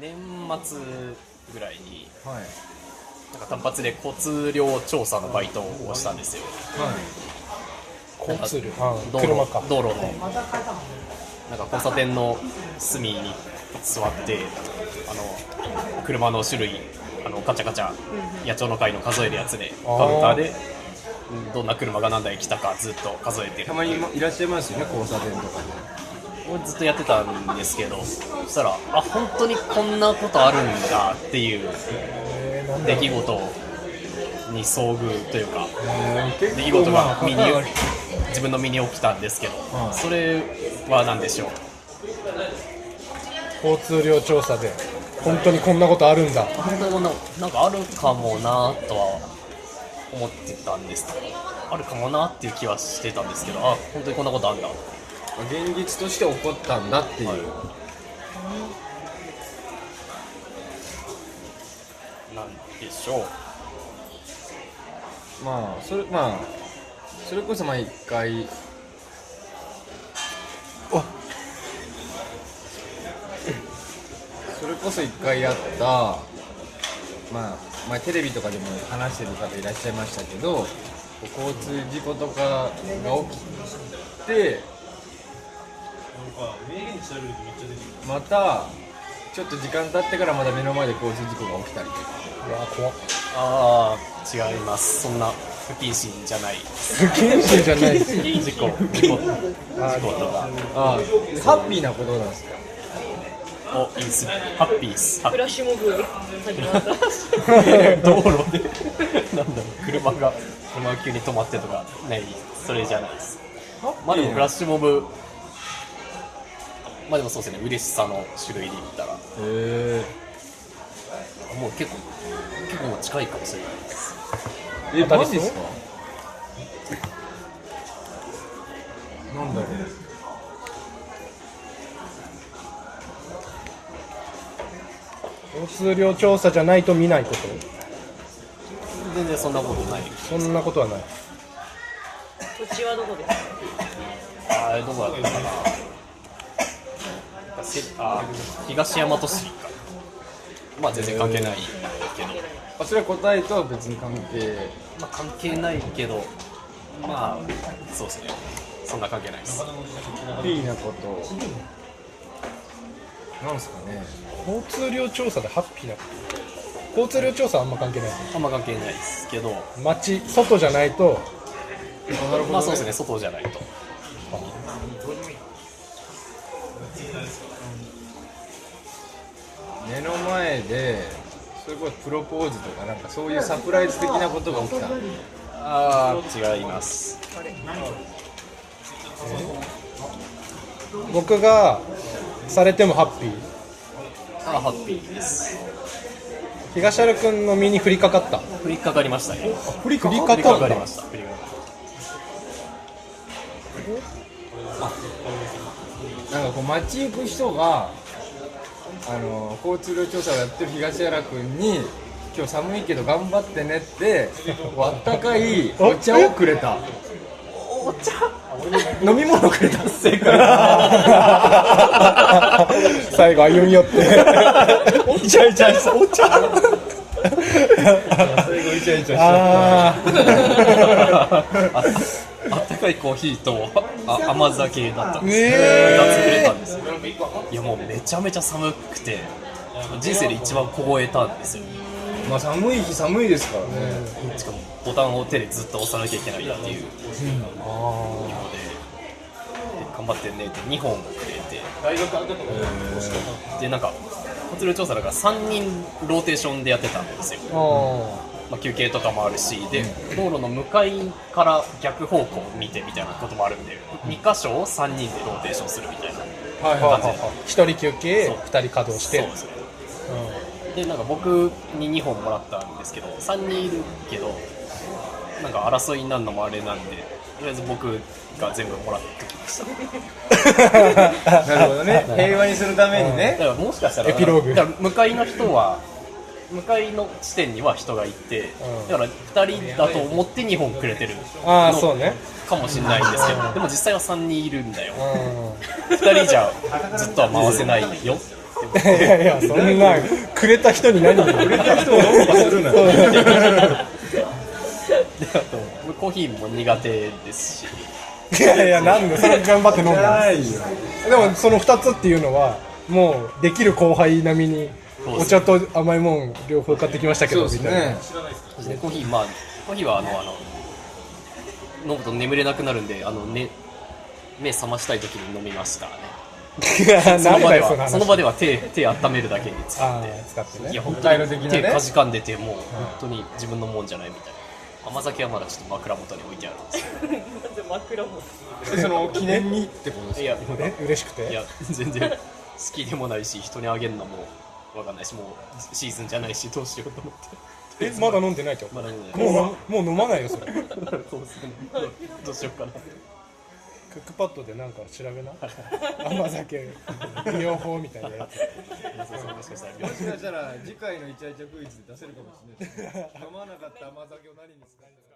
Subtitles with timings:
[0.00, 0.14] 年
[0.64, 0.78] 末
[1.52, 2.44] ぐらいにはい。
[3.32, 6.42] なんか単発で交通量調査のバイトをしたんですよ。
[8.20, 8.70] 交通量？
[8.78, 9.60] あ道車か。
[9.60, 9.94] 路道路の。
[11.50, 12.38] なんか交差点の
[12.78, 13.34] 隅に
[13.82, 14.38] 座って
[15.08, 16.80] あの車の種類
[17.26, 17.92] あのカチャカチャ
[18.46, 20.52] 野鳥の会の数えるやつでカウンターで
[21.30, 25.93] うんどんな車が何台来たかずっと数えてるたまにいらっしゃいますよね交差点とかで
[26.48, 28.04] をずっとやってたんですけどそ
[28.48, 31.68] したらあ本当にこんなことあるんだっていう
[32.86, 33.40] 出来事
[34.52, 35.66] に遭遇というか
[36.38, 37.62] 結出来事が身にまあ
[38.28, 39.94] 自分の身に起きたんですけどはい。
[39.94, 40.42] それ
[40.88, 41.48] は何でしょう？
[43.66, 44.70] 交通量調査で
[45.22, 46.42] 本当にこんなことあるんだ。
[46.42, 49.18] 本当にこんななんかあるかもなとは
[50.12, 51.06] 思ってたんです。
[51.70, 54.68] あるかもなっていう気はしてたんですけどあ本当にこんなことあるんだ
[55.42, 57.28] 現実として起こったんだっていう、
[62.34, 63.26] なんでしょ
[65.42, 65.44] う。
[65.44, 66.40] まあそれまあ
[67.28, 67.78] それこそまあ。
[67.78, 68.46] 一回
[74.60, 75.84] それこそ一回やった
[77.32, 77.56] まあ
[77.90, 80.66] 前テレビとかでも話してる方いらっしゃいましたけど
[81.36, 83.42] 交通事故とかが起き
[84.26, 84.73] て
[88.06, 88.66] また
[89.32, 92.00] ちょっと時間経ってからまた目の前で交通事故が起きたりとか。
[92.48, 92.92] うわ怖っ。
[93.36, 95.02] ああ違います。
[95.02, 95.32] そんな
[95.66, 96.56] 不謹慎じゃない。
[96.56, 97.98] 不謹慎じゃない。
[97.98, 98.68] です事故。
[98.92, 99.30] 事故事
[100.00, 100.48] 故とか。
[100.76, 100.98] ああ
[101.42, 102.54] ハッピーなことなんですか？
[103.74, 104.32] おいいっすね。
[104.56, 105.22] ハッピーっす。
[105.22, 105.90] ハッフラッシュモブ
[106.44, 106.90] 始まった
[108.02, 108.60] 道路で。
[109.36, 109.84] なんだろう。
[109.84, 110.32] 車が
[110.74, 111.84] 車が急に止まってとか。
[112.08, 112.22] ない。
[112.64, 113.40] それじゃないです。
[114.06, 115.04] まあでもフラッシュモブ
[117.10, 117.58] まあでもそうですね。
[117.62, 119.14] 嬉しさの種類で言ったら。
[119.14, 120.04] へえ
[121.60, 121.98] もう結構
[122.66, 124.14] 結構もう近いかもしれないです。
[124.94, 125.60] えマジですか？
[129.34, 129.70] なんだろう。
[135.62, 137.36] 交通量調査じゃないと見ないこと？
[139.14, 140.02] 全然そんなことない。
[140.28, 141.00] そんなことはない。
[142.58, 143.28] 土地はどこです
[144.48, 144.68] か？
[144.70, 145.30] あれどこだったかな？
[145.30, 145.44] せ
[147.98, 148.22] あ
[148.68, 149.68] 東大和市か。
[150.80, 151.56] まあ全然関係ない
[152.16, 152.28] けど、
[152.80, 154.68] あそれは答えとは別に関係。
[155.00, 156.24] まあ、関係ないけど。
[157.02, 157.38] まあ
[157.92, 158.30] そうですね。
[158.84, 159.64] そんな関係ないです。
[159.64, 159.70] ハ
[160.38, 161.22] ッピーなこと。
[163.46, 164.02] なんすかね。
[164.46, 166.02] 交通量調査でハッピーなこ
[166.94, 167.00] と。
[167.00, 168.10] 交通量調査はあんま関係ない。
[168.34, 169.52] あんま関係ないですけど。
[169.82, 171.18] 街外じゃないと。
[172.52, 172.92] まあそうですね。
[172.92, 173.60] 外じゃないと
[179.90, 180.98] 目の前で
[181.64, 184.88] それこそプロポーズとかなんかそういうサプライズ的なことが起きた
[185.66, 186.16] ああ
[186.56, 187.18] 違います。
[191.12, 191.80] 僕が
[192.48, 193.32] されてもハッピー？
[194.46, 195.56] あハッピーです。
[196.74, 198.38] 東原君の身に降りかかった？
[198.38, 199.50] 降りかかりましたね。
[199.84, 200.52] 降りか降りかったんだ。
[200.52, 201.22] かかりました降り
[206.44, 207.88] かこう街行く人が
[209.08, 211.76] あの交通量調査をやってる東原君に
[212.36, 214.28] 今日寒いけど頑張ってねって
[214.78, 216.76] あったかいお茶をくれた。
[217.86, 218.12] お茶？
[219.02, 219.86] 飲み物くれた。
[219.88, 220.32] 正解。
[223.12, 224.24] 最後歩み寄って。
[225.22, 225.94] イチャイチャした。
[225.94, 226.24] お茶？
[228.46, 229.20] 最後イチャイチャした。
[229.20, 229.92] ああ
[231.80, 231.84] った
[232.84, 233.70] かいコーヒーと
[234.06, 235.40] あ甘酒だったんーです。
[235.40, 235.56] ね
[235.98, 236.80] 2つくれたんですよ。
[237.50, 239.20] いやもうめちゃめちゃ寒くて
[240.00, 241.64] 人生で一番凍えたんですよ。
[242.28, 244.38] まあ寒い日寒いですからね。
[244.38, 246.56] しかもボタンを手でずっと押さなきゃいけないっていう。
[246.56, 246.72] ので
[249.78, 251.62] で頑張ってねって2本くれて。
[253.60, 253.92] でなんか
[254.52, 259.82] 交通量調査だから3人ローテーションでやってたんですよ、あまあ、休憩とかもあるしで
[260.16, 260.92] 道路の向かい
[261.34, 266.20] から逆方向を見てみたいなこともあるんで2箇所を3人でローテーションするみたいな
[266.68, 267.64] はいあ感じで。
[267.64, 268.36] 一人休憩そう。
[268.44, 269.18] 二人稼働して。
[269.18, 269.44] そうです。
[269.44, 269.50] ね
[270.76, 273.78] でなんか僕に2本もらったんですけど3人いる
[274.10, 274.34] けど
[275.40, 276.96] なんか争いになるのもあれなんで
[277.38, 278.00] とりあえず僕
[278.40, 279.62] が全部もらってきまし
[281.24, 281.46] た。
[281.46, 282.04] なるほどね。
[282.16, 283.36] 平和にするためにね。
[283.38, 284.54] だからもしかしたらエピローグ。
[284.54, 285.78] だから向かいの人は
[286.54, 288.88] 向かいの地点には人がいて、うん。
[288.88, 289.10] だから
[289.44, 291.14] 2人だと思って2本くれてる
[291.44, 292.14] あそうね。
[292.48, 294.94] かもしれないんですけどでも実際は3人いるんだよ。
[294.94, 295.94] うん。
[295.96, 296.50] 2人じゃ
[296.96, 297.88] ずっとは回せないよ。
[298.74, 299.96] いやいやそんな
[300.34, 301.98] くれた人に何くれた人を？
[301.98, 302.78] 論破するなで
[305.34, 305.58] あと
[306.00, 308.42] コーヒーも苦手ですし。
[308.42, 312.58] いやいやなんでそれ頑張って飲んだでもその2つっていうのは
[312.88, 314.70] もうできる後輩並みに
[315.06, 319.26] お茶と甘いもん両方買ってきましたけどみたいなコーヒーまあ
[319.66, 320.34] コーヒーはあのあの
[321.84, 323.50] 飲むと眠れなくなるんであの、ね、
[324.40, 326.02] 目覚ましたい時に飲みますからね。
[327.18, 330.08] その何場ではその場では手手温めるだけに使あって。
[330.08, 330.70] あ使ってね。
[330.70, 331.48] いや本当になね。
[331.50, 332.62] 手かじかんでてもう本
[333.00, 334.44] 当に自分のもんじゃないみたいな。
[334.86, 336.84] 甘酒はまだちょっと枕元に置いてあるんです
[337.42, 338.20] なんで枕も
[338.70, 341.30] でその記念にってことですいやえ嬉しくて。
[341.30, 342.16] いや全然好
[342.72, 344.26] きでもないし人にあげるのも
[344.74, 345.36] わかんないしも
[345.72, 347.14] うシーズンじゃないしどうしようと思っ
[347.78, 347.86] て。
[347.86, 348.76] えまだ飲んでないってこと？
[348.76, 349.32] まだ飲んでない。
[349.32, 350.52] もう飲もう飲まないよそれ。
[350.52, 351.52] ク ッそうですね。
[352.24, 352.72] どうしようかな。
[352.72, 355.32] クパッドでなんか調べな。
[356.04, 356.68] 甘酒
[357.32, 358.38] 利用法みたいなやつ。
[359.24, 359.88] もしかしたら。
[359.88, 363.10] もしかしたら次回のイチャイチャクイズで出せるかもしれないですね。
[363.24, 365.13] 飲まなかった甘酒を何に使うんですか